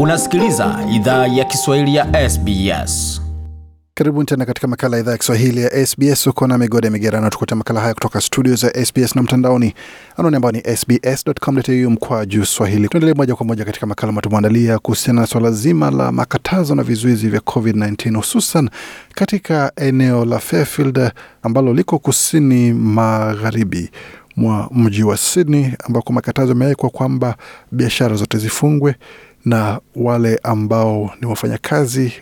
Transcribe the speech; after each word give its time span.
Unasikiliza 0.00 0.78
idhaa 0.94 1.26
ya 1.26 1.44
Kiswahili 1.44 1.94
ya 1.94 2.30
SBS. 2.30 3.22
Karibuni 3.94 4.26
tena 4.26 4.46
katika 4.46 4.68
makala 4.68 4.96
ya 4.96 5.02
idhaa 5.02 5.12
ya 5.12 5.18
Kiswahili 5.18 5.62
ya 5.62 5.86
SBS. 5.86 6.26
Uko 6.26 6.46
na 6.46 6.58
migode 6.58 6.90
migerano, 6.90 7.30
tukuletea 7.30 7.56
makala 7.56 7.80
haya 7.80 7.94
kutoka 7.94 8.20
studio 8.20 8.54
za 8.54 8.84
SBS 8.86 9.16
na 9.16 9.22
mtandaoni, 9.22 9.74
anwani 10.16 10.36
ambayo 10.36 10.52
ni 10.52 10.76
sbs.com.au 10.76 11.90
mkwa 11.90 12.26
juu 12.26 12.44
swahili. 12.44 12.88
Tuendelee 12.88 13.14
moja 13.14 13.34
kwa 13.36 13.46
moja 13.46 13.64
katika 13.64 13.86
makala 13.86 14.08
ambayo 14.08 14.22
tumeandalia 14.22 14.78
kuhusiana 14.78 15.20
na 15.20 15.26
swala 15.26 15.50
zima 15.50 15.90
la 15.90 16.12
makatazo 16.12 16.74
na 16.74 16.82
vizuizi 16.82 17.28
vya 17.28 17.40
COVID-19 17.40 18.16
hususan 18.16 18.70
katika 19.14 19.72
eneo 19.76 20.24
la 20.24 20.38
Fairfield 20.38 21.10
ambalo 21.42 21.74
liko 21.74 21.98
kusini 21.98 22.72
magharibi 22.72 23.90
mwa 24.36 24.68
mji 24.74 25.02
wa 25.02 25.16
Sydney, 25.16 25.72
ambako 25.84 26.12
makatazo 26.12 26.48
yamewekwa 26.48 26.90
kwamba 26.90 27.36
biashara 27.72 28.16
zote 28.16 28.38
zifungwe 28.38 28.94
na 29.44 29.80
wale 29.96 30.40
ambao 30.42 31.10
ni 31.20 31.26
wafanyakazi 31.26 32.12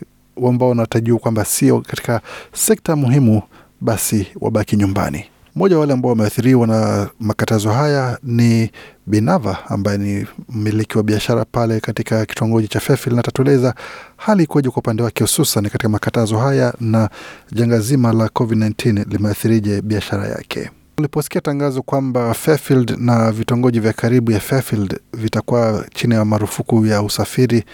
ambao 0.48 0.69
wanatarajiwa 0.69 1.19
kwamba 1.19 1.45
sio 1.45 1.80
katika 1.80 2.21
sekta 2.52 2.97
muhimu 2.97 3.43
basi 3.80 4.27
wabaki 4.41 4.77
nyumbani. 4.77 5.24
Mmoja 5.57 5.74
wa 5.77 5.80
wale 5.80 5.93
ambao 5.93 6.11
wameathiriwa 6.11 6.66
na 6.66 7.09
makatazo 7.21 7.71
haya 7.73 8.19
ni 8.23 8.71
Binava 9.07 9.59
ambaye 9.69 9.99
ni 9.99 10.27
mmiliki 10.49 10.96
wa 10.99 11.05
biashara 11.05 11.45
pale 11.45 11.80
katika 11.80 12.27
kitongoji 12.27 12.69
cha 12.69 12.80
Fairfield, 12.80 13.16
na 13.16 13.23
tatueleza 13.23 13.74
hali 14.16 14.43
ikoje 14.43 14.71
kwa 14.71 14.79
upande 14.79 15.02
wake, 15.02 15.24
hususan 15.24 15.65
katika 15.65 15.88
makatazo 15.88 16.38
haya 16.38 16.74
na 16.80 17.10
janga 17.52 17.79
zima 17.80 18.12
la 18.12 18.27
COVID-19 18.27 19.05
limeathirije 19.10 19.83
biashara 19.83 20.29
yake. 20.29 20.71
Uliposikia 20.98 21.41
tangazo 21.41 21.83
kwamba 21.83 22.34
Fairfield 22.34 22.97
na 22.98 23.33
vitongoji 23.33 23.80
vya 23.80 23.93
karibu 23.93 24.30
ya 24.33 24.41
Fairfield 24.41 25.01
vitakuwa 25.12 25.85
chini 25.95 26.15
ya 26.15 26.25
marufuku 26.25 26.87
ya 26.87 27.02
usafiri 27.02 27.65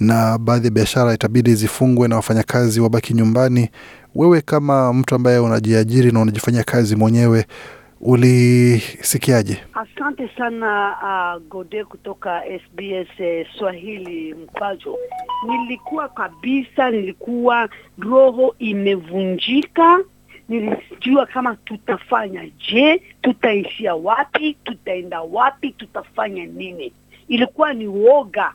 na 0.00 0.38
baadhi 0.38 0.64
ya 0.66 0.70
biashara 0.70 1.14
itabidi 1.14 1.54
zifungwe 1.54 2.08
na 2.08 2.16
wafanyakazi 2.16 2.80
wabaki 2.80 3.14
nyumbani, 3.14 3.70
wewe 4.14 4.40
kama 4.40 4.92
mtu 4.92 5.14
ambaye 5.14 5.38
unajiajiri 5.38 6.12
na 6.12 6.20
unajifanyia 6.20 6.62
kazi 6.64 6.96
mwenyewe 6.96 7.46
ulisikiaje? 8.00 9.58
Asante 9.74 10.30
sana 10.38 10.96
uh, 11.36 11.42
Gode 11.48 11.84
kutoka 11.84 12.42
SBS 12.42 13.20
eh, 13.20 13.46
Swahili 13.58 14.34
mkwajo. 14.34 14.96
Nilikuwa 15.48 16.08
kabisa, 16.08 16.90
nilikuwa 16.90 17.68
roho 17.98 18.54
imevunjika. 18.58 19.98
Nilijua 20.48 21.26
kama 21.26 21.56
tutafanya 21.56 22.48
je, 22.72 23.02
tutaishia 23.22 23.94
wapi, 23.94 24.56
tutaenda 24.64 25.20
wapi, 25.22 25.70
tutafanya 25.70 26.46
nini? 26.46 26.92
Ilikuwa 27.28 27.72
ni 27.72 27.86
woga 27.86 28.52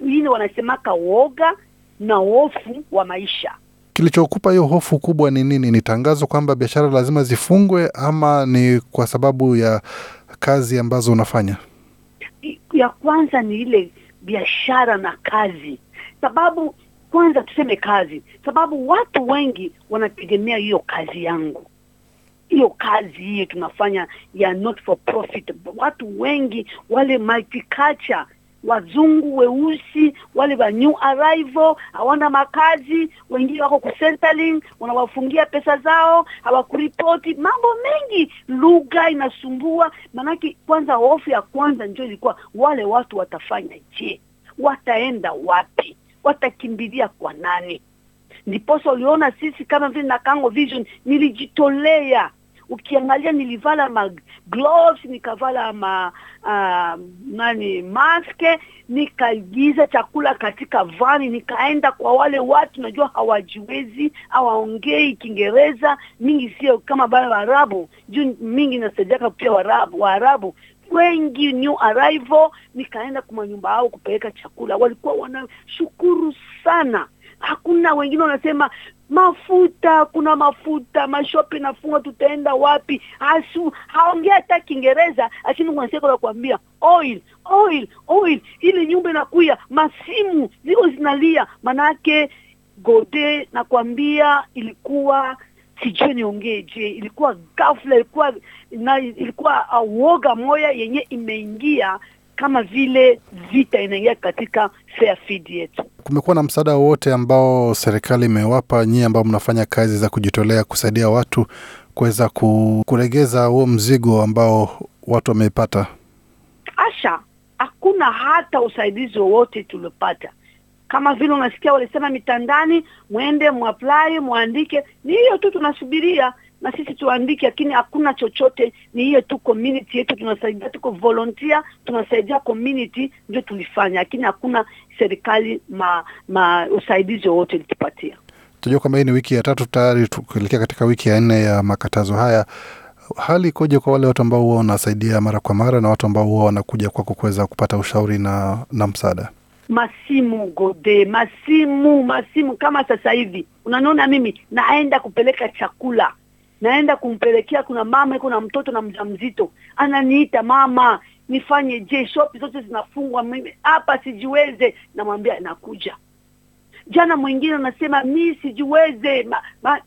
wengine 0.00 0.28
wanasemaka 0.28 0.92
woga 0.92 1.52
na 2.00 2.14
hofu 2.14 2.84
wa 2.92 3.04
maisha. 3.04 3.52
Kilichokupa 3.92 4.50
hiyo 4.50 4.66
hofu 4.66 4.98
kubwa 4.98 5.30
ni 5.30 5.44
nini? 5.44 5.70
Ni 5.70 5.80
tangazo 5.80 6.26
kwamba 6.26 6.54
biashara 6.54 6.90
lazima 6.90 7.22
zifungwe, 7.24 7.90
ama 7.94 8.46
ni 8.46 8.80
kwa 8.80 9.06
sababu 9.06 9.56
ya 9.56 9.82
kazi 10.38 10.78
ambazo 10.78 11.12
unafanya? 11.12 11.56
Ya 12.72 12.88
kwanza 12.88 13.42
ni 13.42 13.60
ile 13.60 13.90
biashara 14.22 14.96
na 14.96 15.16
kazi, 15.22 15.78
sababu 16.20 16.74
kwanza 17.12 17.42
tuseme 17.42 17.76
kazi, 17.76 18.22
sababu 18.44 18.88
watu 18.88 19.28
wengi 19.28 19.72
wanategemea 19.90 20.56
hiyo 20.56 20.78
kazi 20.78 21.24
yangu 21.24 21.66
hiyo 22.48 22.70
kazi 22.70 23.12
hiyo 23.22 23.46
tunafanya 23.46 24.08
ya 24.34 24.52
not 24.52 24.82
for 24.82 24.96
profit. 24.96 25.50
Watu 25.76 26.20
wengi 26.20 26.66
wale 26.90 27.18
multicultural 27.18 28.26
wazungu 28.64 29.36
weusi 29.36 30.14
wale 30.34 30.54
wa 30.56 30.70
new 30.70 30.92
arrival 31.00 31.74
hawana 31.92 32.30
makazi, 32.30 33.08
wengine 33.30 33.62
wako 33.62 33.78
kucentraling, 33.78 34.62
wanawafungia 34.80 35.46
pesa 35.46 35.76
zao, 35.76 36.26
hawakuripoti. 36.42 37.34
Mambo 37.34 37.68
mengi, 37.82 38.32
lugha 38.48 39.10
inasumbua. 39.10 39.92
Maanake 40.14 40.56
kwanza, 40.66 40.94
hofu 40.94 41.30
ya 41.30 41.42
kwanza 41.42 41.86
ndio 41.86 42.04
ilikuwa 42.04 42.36
wale 42.54 42.84
watu 42.84 43.18
watafanya 43.18 43.76
je, 43.98 44.20
wataenda 44.58 45.32
wapi, 45.32 45.96
watakimbilia 46.24 47.08
kwa 47.08 47.32
nani? 47.32 47.80
Ndiposa 48.46 48.92
uliona 48.92 49.32
sisi 49.40 49.64
kama 49.64 49.88
vile 49.88 50.02
na 50.08 50.18
Kango 50.18 50.48
Vision 50.48 50.86
nilijitolea. 51.04 52.30
Ukiangalia 52.68 53.32
nilivala 53.32 53.88
ma 53.88 54.10
gloves 54.46 55.04
nikavala 55.04 55.72
ma 55.72 56.12
uh, 56.42 57.00
nani 57.26 57.82
maske 57.82 58.58
nikaigiza 58.88 59.86
chakula 59.86 60.34
katika 60.34 60.84
vani, 60.84 61.28
nikaenda 61.28 61.92
kwa 61.92 62.12
wale 62.12 62.38
watu 62.38 62.80
najua 62.82 63.10
hawajiwezi, 63.14 64.12
hawaongei 64.28 65.16
Kiingereza 65.16 65.98
mingi, 66.20 66.56
sio 66.60 66.78
kama 66.78 67.08
bale 67.08 67.26
Waarabu 67.26 67.88
juu 68.08 68.36
mingi 68.40 68.78
nasaidiaka 68.78 69.30
pia 69.30 69.52
Waarabu 69.52 70.00
Waarabu 70.00 70.54
wengi 70.92 71.52
new 71.52 71.76
arrival, 71.80 72.50
nikaenda 72.74 73.22
kwa 73.22 73.36
manyumba 73.36 73.70
yao 73.70 73.88
kupeleka 73.88 74.30
chakula, 74.30 74.76
walikuwa 74.76 75.14
wanashukuru 75.14 76.34
sana. 76.64 77.08
Hakuna 77.38 77.94
wengine 77.94 78.22
wanasema 78.22 78.70
mafuta, 79.10 80.04
kuna 80.04 80.36
mafuta, 80.36 81.06
mashope 81.06 81.58
nafunga, 81.58 82.00
tutaenda 82.00 82.54
wapi? 82.54 83.02
Asu 83.20 83.72
haongea 83.86 84.34
hata 84.34 84.60
Kiingereza, 84.60 85.30
lakini 85.44 85.68
unasikia 85.68 86.00
nakwambia 86.08 86.58
oil 86.80 87.20
oil 87.44 87.88
oil, 88.08 88.40
ile 88.60 88.86
nyumba 88.86 89.10
inakuya, 89.10 89.58
masimu 89.70 90.50
ziko 90.64 90.88
zinalia, 90.88 91.46
manake 91.62 92.30
Gode 92.78 93.48
nakwambia 93.52 94.44
ilikuwa 94.54 95.36
sijui 95.82 96.14
niongeje. 96.14 96.88
ilikuwa 96.88 97.36
ghafla, 97.56 97.94
ilikuwa 97.94 98.34
na, 98.70 98.98
ilikuwa 98.98 99.82
uoga 99.86 100.34
moya 100.34 100.70
yenye 100.70 101.06
imeingia 101.10 101.98
kama 102.36 102.62
vile 102.62 103.20
vita 103.52 103.80
inaingia 103.82 104.14
katika 104.14 104.70
Fairfield 104.98 105.50
yetu. 105.50 105.82
Kumekuwa 106.02 106.34
na 106.34 106.42
msaada 106.42 106.74
wowote 106.74 107.12
ambao 107.12 107.74
serikali 107.74 108.26
imewapa 108.26 108.86
nyie 108.86 109.04
ambao 109.04 109.24
mnafanya 109.24 109.66
kazi 109.66 109.98
za 109.98 110.08
kujitolea 110.08 110.64
kusaidia 110.64 111.08
watu 111.08 111.46
kuweza 111.94 112.28
kuregeza 112.86 113.44
huo 113.46 113.66
mzigo 113.66 114.22
ambao 114.22 114.88
watu 115.06 115.30
wameipata? 115.30 115.86
Asha, 116.76 117.18
hakuna 117.58 118.04
hata 118.12 118.60
usaidizi 118.60 119.18
wowote 119.18 119.62
tuliopata. 119.64 120.30
Kama 120.92 121.14
vile 121.14 121.32
unasikia 121.32 121.72
walisema 121.72 122.10
mitandani, 122.10 122.84
mwende 123.10 123.50
muapply, 123.50 124.20
muandike, 124.20 124.84
ni 125.04 125.12
hiyo 125.12 125.38
tu 125.38 125.50
tunasubiria 125.50 126.32
na 126.60 126.72
sisi 126.72 126.94
tuandike, 126.94 127.46
lakini 127.46 127.72
hakuna 127.74 128.14
chochote. 128.14 128.72
Ni 128.94 129.04
hiyo 129.04 129.20
tu 129.20 129.38
community 129.38 129.98
yetu 129.98 130.16
tunasaidia, 130.16 130.70
tuko 130.70 130.90
volunteer, 130.90 131.62
tunasaidia 131.84 132.40
community, 132.40 133.12
ndio 133.28 133.42
tulifanya, 133.42 133.94
lakini 134.00 134.22
hakuna 134.22 134.64
serikali 134.98 135.60
ma, 135.68 136.04
ma 136.28 136.66
usaidizi 136.76 137.28
wowote 137.28 137.56
ilitupatia. 137.56 138.16
Tunajua 138.60 138.80
kwamba 138.80 138.98
hii 138.98 139.04
ni 139.04 139.10
wiki 139.12 139.34
ya 139.34 139.42
tatu 139.42 139.66
tayari 139.66 140.08
tukielekea 140.08 140.58
katika 140.58 140.84
wiki 140.84 141.08
ya 141.08 141.20
nne 141.20 141.42
ya 141.42 141.62
makatazo 141.62 142.14
haya. 142.14 142.46
Hali 143.16 143.48
ikoje 143.48 143.78
kwa 143.78 143.92
wale 143.92 144.06
watu 144.06 144.22
ambao 144.22 144.40
huwa 144.42 144.56
wanasaidia 144.56 145.20
mara 145.20 145.40
kwa 145.40 145.54
mara 145.54 145.80
na 145.80 145.88
watu 145.88 146.06
ambao 146.06 146.24
huwa 146.24 146.44
wanakuja 146.44 146.90
kwako 146.90 147.14
kuweza 147.14 147.46
kupata 147.46 147.76
ushauri 147.78 148.18
na, 148.18 148.58
na 148.72 148.86
msaada? 148.86 149.28
Masimu 149.76 150.46
Gode, 150.46 151.04
masimu 151.04 152.02
masimu. 152.04 152.56
Kama 152.56 152.84
sasa 152.84 153.10
hivi 153.10 153.46
unaniona 153.64 154.06
mimi 154.06 154.40
naenda 154.50 155.00
kupeleka 155.00 155.48
chakula 155.48 156.12
naenda 156.60 156.96
kumpelekea, 156.96 157.62
kuna 157.62 157.84
mama 157.84 158.18
kuna 158.18 158.40
mtoto 158.40 158.72
na 158.72 158.82
mjamzito 158.82 159.50
ananiita, 159.76 160.42
mama, 160.42 161.00
nifanye 161.28 161.80
je? 161.80 162.06
Shopi 162.06 162.38
zote 162.38 162.60
zinafungwa, 162.60 163.22
mimi 163.22 163.54
hapa 163.62 163.98
sijiweze. 163.98 164.74
Namwambia 164.94 165.40
nakuja. 165.40 165.96
Jana 166.86 167.16
mwingine 167.16 167.54
anasema 167.54 168.04
mi 168.04 168.34
sijiweze, 168.34 169.22
ma, 169.22 169.42
ma, 169.62 169.80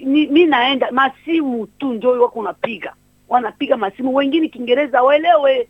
mi, 0.00 0.26
mi 0.26 0.46
naenda. 0.46 0.90
Masimu 0.90 1.66
tu 1.66 1.92
ndio 1.94 2.22
wako 2.22 2.38
unapiga, 2.40 2.94
wanapiga 3.28 3.76
masimu. 3.76 4.14
Wengine 4.14 4.48
Kiingereza 4.48 5.02
waelewe, 5.02 5.68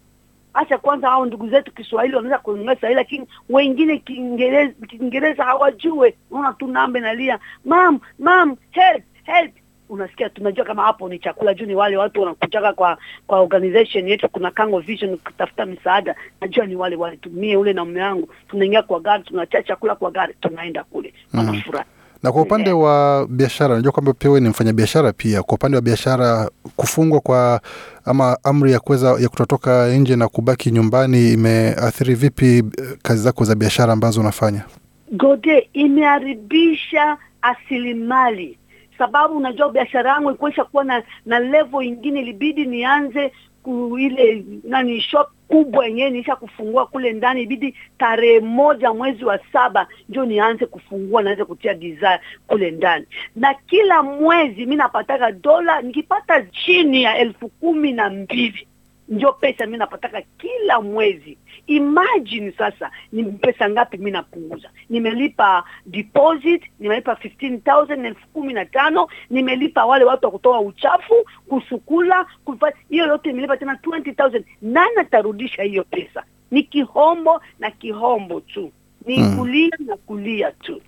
acha 0.56 0.78
kwanza, 0.78 1.08
hao 1.08 1.26
ndugu 1.26 1.48
zetu 1.48 1.72
Kiswahili 1.72 2.14
wanaweza 2.16 2.38
kuongea 2.38 2.76
Swahili, 2.76 2.94
lakini 3.00 3.26
wengine 3.50 3.98
Kiingereza 3.98 4.74
Kiingereza 4.88 5.44
hawajue. 5.44 6.14
Unaona 6.30 6.52
tu 6.52 6.66
nambe 6.66 7.00
nalia, 7.00 7.38
mam 7.64 8.00
mam, 8.18 8.56
help 8.70 9.04
help. 9.24 9.52
Unasikia 9.88 10.28
tunajua 10.28 10.64
kama 10.64 10.82
hapo 10.82 11.08
ni 11.08 11.18
chakula 11.18 11.54
juu 11.54 11.66
ni 11.66 11.74
wale 11.74 11.96
watu 11.96 12.20
wanakuchaka 12.20 12.72
kwa 12.72 12.98
kwa 13.26 13.40
organization 13.40 14.08
yetu 14.08 14.28
kuna 14.28 14.50
Kango 14.50 14.78
Vision 14.80 15.16
kutafuta 15.18 15.66
misaada 15.66 16.14
najua 16.40 16.66
ni 16.66 16.76
wale 16.76 17.16
tumie 17.16 17.56
ule 17.56 17.72
na 17.72 17.84
mume 17.84 18.02
wangu. 18.02 18.28
Tunaingia 18.48 18.82
kwa 18.82 19.00
gari 19.00 19.22
tunacha 19.22 19.62
chakula 19.62 19.94
kwa 19.94 20.10
gari 20.10 20.34
tunaenda 20.40 20.84
kule. 20.84 21.14
Wanafurahi. 21.34 21.84
mm. 21.88 21.95
Na 22.26 22.32
kwa 22.32 22.42
upande 22.42 22.72
wa 22.72 23.26
biashara, 23.30 23.74
najua 23.76 23.92
kwamba 23.92 24.12
pia 24.12 24.30
wewe 24.30 24.40
ni 24.40 24.48
mfanyabiashara 24.48 25.12
pia. 25.12 25.42
Kwa 25.42 25.54
upande 25.54 25.76
wa 25.76 25.82
biashara, 25.82 26.50
kufungwa 26.76 27.20
kwa 27.20 27.60
ama 28.04 28.38
amri 28.44 28.72
ya 28.72 28.80
kuweza 28.80 29.08
ya 29.20 29.28
kutotoka 29.28 29.88
nje 29.88 30.16
na 30.16 30.28
kubaki 30.28 30.70
nyumbani 30.70 31.32
imeathiri 31.32 32.14
vipi 32.14 32.46
eh, 32.58 32.64
kazi 33.02 33.22
zako 33.22 33.44
za 33.44 33.54
biashara 33.54 33.92
ambazo 33.92 34.20
unafanya? 34.20 34.64
Gode, 35.12 35.70
imeharibisha 35.72 37.16
asilimali, 37.42 38.58
sababu 38.98 39.36
unajua 39.36 39.70
biashara 39.70 40.10
yangu 40.10 40.28
ilikuwa 40.28 40.50
kuwa 40.52 40.84
na, 40.84 41.02
na 41.26 41.38
level 41.38 41.82
ingine, 41.82 42.20
ilibidi 42.20 42.64
nianze 42.66 43.32
ku 43.62 43.98
ile 43.98 44.44
nani 44.64 45.00
shop 45.00 45.28
kubwa 45.48 45.86
yenyewe 45.86 46.10
niisha 46.10 46.36
kufungua 46.36 46.86
kule 46.86 47.12
ndani, 47.12 47.42
ibidi 47.42 47.74
tarehe 47.98 48.40
moja 48.40 48.92
mwezi 48.94 49.24
wa 49.24 49.38
saba 49.52 49.86
ndio 50.08 50.24
nianze 50.24 50.66
kufungua, 50.66 51.22
naanze 51.22 51.44
kutia 51.44 51.74
design 51.74 52.18
kule 52.46 52.70
ndani, 52.70 53.06
na 53.36 53.54
kila 53.54 54.02
mwezi 54.02 54.66
mi 54.66 54.76
napataka 54.76 55.32
dola, 55.32 55.82
nikipata 55.82 56.42
chini 56.42 57.02
ya 57.02 57.18
elfu 57.18 57.48
kumi 57.48 57.92
na 57.92 58.10
mbili 58.10 58.68
ndio 59.08 59.32
pesa 59.32 59.66
mi 59.66 59.76
napataka 59.76 60.22
kila 60.38 60.80
mwezi. 60.80 61.38
Imagine 61.66 62.52
sasa 62.58 62.90
ni 63.12 63.24
pesa 63.24 63.70
ngapi 63.70 63.98
mi 63.98 64.10
napunguza. 64.10 64.70
Nimelipa 64.90 65.64
deposit, 65.86 66.62
nimelipa 66.80 67.12
15000 67.14 68.06
elfu 68.06 68.28
kumi 68.28 68.52
na 68.52 68.64
tano, 68.64 69.08
nimelipa 69.30 69.84
wale 69.86 70.04
watu 70.04 70.24
wa 70.26 70.32
kutoa 70.32 70.60
uchafu, 70.60 71.14
kusukula, 71.48 72.26
kufa, 72.44 72.72
hiyo 72.88 73.06
yote 73.06 73.28
nimelipa 73.28 73.56
tena 73.56 73.74
20000. 73.82 74.44
Nani 74.62 74.96
atarudisha 74.96 75.62
hiyo 75.62 75.84
pesa? 75.84 76.22
Ni 76.50 76.62
kihombo 76.62 77.40
na 77.58 77.70
kihombo 77.70 78.40
tu, 78.40 78.72
ni 79.06 79.18
Mm. 79.18 79.36
kulia 79.38 79.70
na 79.78 79.96
kulia 79.96 80.50
tu. 80.52 80.80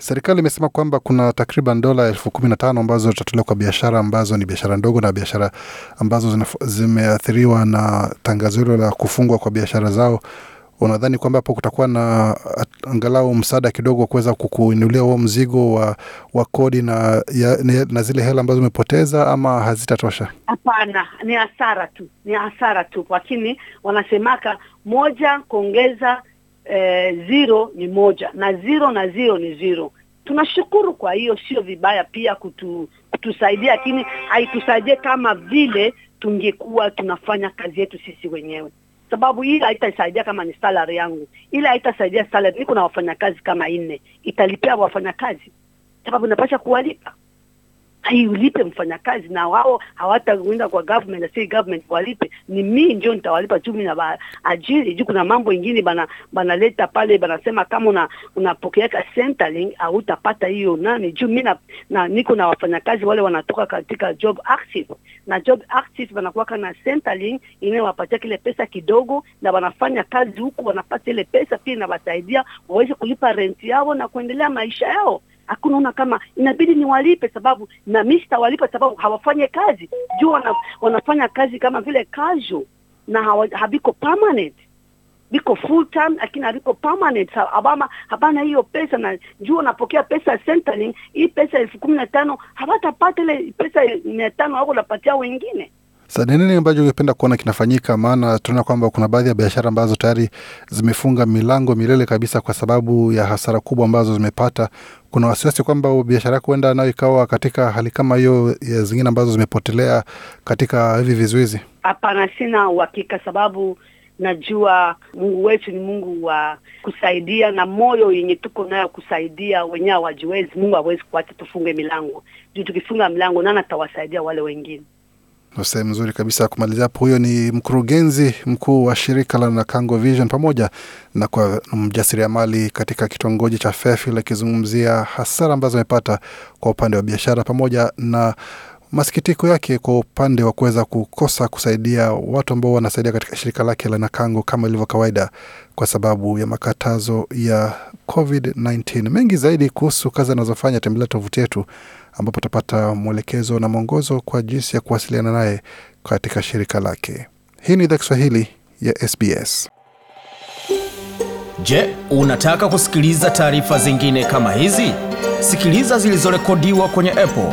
Serikali 0.00 0.40
imesema 0.40 0.68
kwamba 0.68 0.98
kuna 1.00 1.32
takriban 1.32 1.80
dola 1.80 2.08
elfu 2.08 2.30
kumi 2.30 2.48
na 2.48 2.56
tano 2.56 2.80
ambazo 2.80 3.10
zitatolewa 3.10 3.44
kwa 3.44 3.56
biashara 3.56 3.98
ambazo 3.98 4.36
ni 4.36 4.44
biashara 4.46 4.76
ndogo 4.76 5.00
na 5.00 5.12
biashara 5.12 5.50
ambazo 5.98 6.44
zimeathiriwa 6.60 7.64
na 7.66 8.14
tangazo 8.22 8.60
hilo 8.60 8.76
la 8.76 8.90
kufungwa 8.90 9.38
kwa 9.38 9.50
biashara 9.50 9.90
zao. 9.90 10.20
Unadhani 10.80 11.18
kwamba 11.18 11.36
hapo 11.38 11.54
kutakuwa 11.54 11.86
na 11.88 12.36
angalau 12.90 13.34
msaada 13.34 13.70
kidogo 13.70 14.00
wa 14.00 14.06
kuweza 14.06 14.34
kukuinulia 14.34 15.00
huo 15.00 15.18
mzigo 15.18 15.72
wa, 15.74 15.96
wa 16.34 16.44
kodi 16.44 16.82
na, 16.82 17.22
ya, 17.34 17.58
na 17.90 18.02
zile 18.02 18.22
hela 18.22 18.40
ambazo 18.40 18.60
umepoteza 18.60 19.26
ama 19.32 19.60
hazitatosha? 19.62 20.28
Hapana, 20.46 21.06
ni 21.24 21.34
hasara 21.34 21.86
tu, 21.86 22.08
ni 22.24 22.32
hasara 22.34 22.84
tu, 22.84 23.06
lakini 23.10 23.60
wanasemaka 23.82 24.58
moja 24.84 25.40
kuongeza 25.48 26.22
eh, 26.64 27.26
zero 27.28 27.70
ni 27.74 27.88
moja. 27.88 28.30
Na 28.34 28.52
zero 28.52 28.90
na 28.92 29.08
zero 29.08 29.38
ni 29.38 29.54
zero. 29.54 29.92
Tunashukuru 30.24 30.94
kwa 30.94 31.12
hiyo, 31.12 31.38
sio 31.48 31.60
vibaya 31.60 32.04
pia 32.04 32.34
kutu, 32.34 32.88
kutusaidia, 33.10 33.76
lakini 33.76 34.02
haitusaidie 34.28 34.96
kama 34.96 35.34
vile 35.34 35.94
tungekuwa 36.20 36.90
tunafanya 36.90 37.50
kazi 37.50 37.80
yetu 37.80 37.98
sisi 37.98 38.28
wenyewe, 38.28 38.70
sababu 39.10 39.42
hii 39.42 39.58
haitasaidia 39.58 40.24
kama 40.24 40.44
ni 40.44 40.52
salary 40.60 40.96
yangu, 40.96 41.28
ila 41.50 41.68
haitasaidia 41.68 42.26
salary. 42.30 42.58
Niko 42.58 42.74
na 42.74 42.82
wafanyakazi 42.82 43.38
kama 43.42 43.68
nne, 43.68 44.00
italipia 44.22 44.76
wafanyakazi. 44.76 45.52
Sababu 46.04 46.26
napasha 46.26 46.58
kuwalipa 46.58 47.14
haiulipe 48.02 48.64
mfanyakazi 48.64 49.28
na 49.28 49.48
wao 49.48 49.80
hawataenda 49.94 50.68
kwa 50.68 50.82
government 50.82 51.22
na 51.22 51.28
si 51.28 51.46
government 51.46 51.84
walipe, 51.88 52.30
ni 52.48 52.62
mimi 52.62 52.94
ndio 52.94 53.14
nitawalipa 53.14 53.58
juu 53.58 53.72
mimi 53.72 53.84
na 53.84 54.18
ajiri 54.44 54.94
juu. 54.94 55.04
Kuna 55.04 55.24
mambo 55.24 55.52
ingine 55.52 55.82
bana 55.82 56.08
banaleta 56.32 56.86
pale, 56.86 57.18
banasema 57.18 57.64
kama 57.64 57.90
una 57.90 58.08
unapokeaka 58.36 59.02
Centrelink 59.14 59.74
hautapata 59.76 60.46
hiyo 60.46 60.76
nani. 60.76 61.12
Juu 61.12 61.28
mimi 61.28 61.42
na, 61.42 61.56
na 61.90 62.08
niko 62.08 62.34
na 62.34 62.48
wafanyakazi 62.48 63.04
wale 63.04 63.20
wanatoka 63.20 63.66
katika 63.66 64.14
job 64.14 64.38
active. 64.44 64.94
Na 65.26 65.40
job 65.40 65.62
active 65.68 66.14
wanakuwaka 66.14 66.56
na 66.56 66.74
Centrelink 66.74 67.42
inayowapatia 67.60 68.18
kile 68.18 68.38
pesa 68.38 68.66
kidogo, 68.66 69.24
na 69.42 69.52
wanafanya 69.52 70.04
kazi 70.04 70.40
huku 70.40 70.66
wanapata 70.66 71.10
ile 71.10 71.24
pesa 71.24 71.58
pia 71.58 71.74
inawasaidia 71.74 72.44
waweze 72.68 72.94
kulipa 72.94 73.32
rent 73.32 73.64
yao 73.64 73.94
na 73.94 74.08
kuendelea 74.08 74.50
maisha 74.50 74.86
yao 74.86 75.22
hakunaona 75.52 75.92
kama 75.92 76.20
inabidi 76.36 76.74
niwalipe 76.74 77.28
sababu 77.28 77.68
na 77.86 78.04
mimi 78.04 78.20
sitawalipa 78.20 78.68
sababu 78.68 78.94
hawafanye 78.96 79.46
kazi. 79.46 79.90
Juu 80.20 80.30
wana, 80.30 80.54
wanafanya 80.80 81.28
kazi 81.28 81.58
kama 81.58 81.80
vile 81.80 82.04
casual 82.04 82.64
na 83.08 83.22
hawa, 83.22 83.48
habiko 83.52 83.92
permanent. 83.92 84.54
Biko 85.30 85.56
full 85.56 85.86
time 85.90 86.16
lakini 86.16 86.44
haviko 86.44 86.74
permanent. 86.74 87.30
Abama 87.52 87.88
hapana 88.08 88.42
hiyo 88.42 88.62
pesa 88.62 88.98
na 88.98 89.18
juu 89.40 89.56
wanapokea 89.56 90.02
pesa 90.02 90.32
ya 90.46 90.92
hii 91.12 91.28
pesa 91.28 91.58
elfu 91.58 91.78
kumi 91.78 91.96
na 91.96 92.06
tano 92.06 92.38
hawatapata 92.54 93.22
ile 93.22 93.52
pesa 93.58 93.80
mia 94.04 94.30
tano 94.30 94.54
wako 94.56 94.74
napatia 94.74 95.16
wengine 95.16 95.72
Sa 96.12 96.24
ni 96.24 96.38
nini 96.38 96.54
ambacho 96.54 96.80
ungependa 96.82 97.14
kuona 97.14 97.36
kinafanyika? 97.36 97.96
Maana 97.96 98.38
tunaona 98.38 98.64
kwamba 98.64 98.90
kuna 98.90 99.08
baadhi 99.08 99.28
ya 99.28 99.34
biashara 99.34 99.68
ambazo 99.68 99.96
tayari 99.96 100.28
zimefunga 100.70 101.26
milango 101.26 101.74
milele 101.74 102.06
kabisa 102.06 102.40
kwa 102.40 102.54
sababu 102.54 103.12
ya 103.12 103.24
hasara 103.24 103.60
kubwa 103.60 103.84
ambazo 103.84 104.14
zimepata. 104.14 104.68
Kuna 105.10 105.26
wasiwasi 105.26 105.62
kwamba 105.62 106.02
biashara 106.02 106.34
yako 106.34 106.46
huenda 106.46 106.74
nayo 106.74 106.90
ikawa 106.90 107.26
katika 107.26 107.70
hali 107.70 107.90
kama 107.90 108.16
hiyo 108.16 108.52
zingine 108.60 109.08
ambazo 109.08 109.32
zimepotelea 109.32 110.04
katika 110.44 110.98
hivi 110.98 111.14
vizuizi. 111.14 111.60
Hapana, 111.82 112.28
sina 112.38 112.68
uhakika 112.68 113.18
sababu 113.24 113.78
najua 114.18 114.96
Mungu 115.14 115.44
wetu 115.44 115.70
ni 115.70 115.78
Mungu 115.80 116.24
wa 116.24 116.58
kusaidia, 116.82 117.50
na 117.50 117.66
moyo 117.66 118.12
yenye 118.12 118.36
tuko 118.36 118.64
nayo 118.64 118.88
kusaidia 118.88 119.64
wenyewe 119.64 119.96
wajiwezi. 119.98 120.50
Mungu 120.56 120.74
hawezi 120.74 121.02
kuacha 121.10 121.34
tufunge 121.34 121.72
milango 121.72 122.24
juu, 122.54 122.62
tukifunga 122.64 123.08
milango 123.08 123.42
nani 123.42 123.58
atawasaidia 123.58 124.22
wale 124.22 124.40
wengine? 124.40 124.82
Ndo 125.54 125.64
sehemu 125.64 125.90
nzuri 125.90 126.12
kabisa 126.12 126.44
ya 126.44 126.48
kumalizia 126.48 126.82
hapo. 126.82 126.98
Huyo 126.98 127.18
ni 127.18 127.52
mkurugenzi 127.52 128.34
mkuu 128.46 128.84
wa 128.84 128.96
shirika 128.96 129.38
la 129.38 129.50
Nakango 129.50 129.98
Vision 129.98 130.28
pamoja 130.28 130.70
na 131.14 131.28
kwa 131.28 131.60
mjasiriamali 131.72 132.70
katika 132.70 133.08
kitongoji 133.08 133.58
cha 133.58 133.72
Fairfield 133.72 134.18
akizungumzia 134.18 135.02
hasara 135.04 135.54
ambazo 135.54 135.78
amepata 135.78 136.18
kwa 136.60 136.70
upande 136.70 136.96
wa 136.96 137.02
biashara 137.02 137.44
pamoja 137.44 137.92
na 137.96 138.34
masikitiko 138.92 139.48
yake 139.48 139.78
kwa 139.78 139.98
upande 139.98 140.42
wa 140.42 140.52
kuweza 140.52 140.84
kukosa 140.84 141.48
kusaidia 141.48 142.12
watu 142.12 142.52
ambao 142.52 142.72
wanasaidia 142.72 143.12
katika 143.12 143.36
shirika 143.36 143.64
lake 143.64 143.88
la 143.88 143.98
Nakango 143.98 144.42
kama 144.42 144.68
ilivyo 144.68 144.86
kawaida 144.86 145.30
kwa 145.74 145.86
sababu 145.86 146.38
ya 146.38 146.46
makatazo 146.46 147.26
ya 147.34 147.72
COVID-19. 148.08 149.10
Mengi 149.10 149.36
zaidi 149.36 149.70
kuhusu 149.70 150.10
kazi 150.10 150.32
anazofanya, 150.32 150.80
tembelea 150.80 151.06
tovuti 151.06 151.40
yetu 151.40 151.64
ambapo 152.12 152.38
utapata 152.38 152.94
mwelekezo 152.94 153.58
na 153.58 153.68
mwongozo 153.68 154.20
kwa 154.24 154.42
jinsi 154.42 154.76
ya 154.76 154.80
kuwasiliana 154.80 155.32
naye 155.32 155.62
katika 156.04 156.42
shirika 156.42 156.80
lake. 156.80 157.26
Hii 157.62 157.76
ni 157.76 157.84
idhaa 157.84 157.98
Kiswahili 157.98 158.48
ya 158.80 159.08
SBS. 159.08 159.68
Je, 161.62 161.96
unataka 162.10 162.68
kusikiliza 162.68 163.30
taarifa 163.30 163.78
zingine 163.78 164.24
kama 164.24 164.52
hizi? 164.52 164.92
Sikiliza 165.40 165.98
zilizorekodiwa 165.98 166.88
kwenye 166.88 167.10
Apple, 167.10 167.52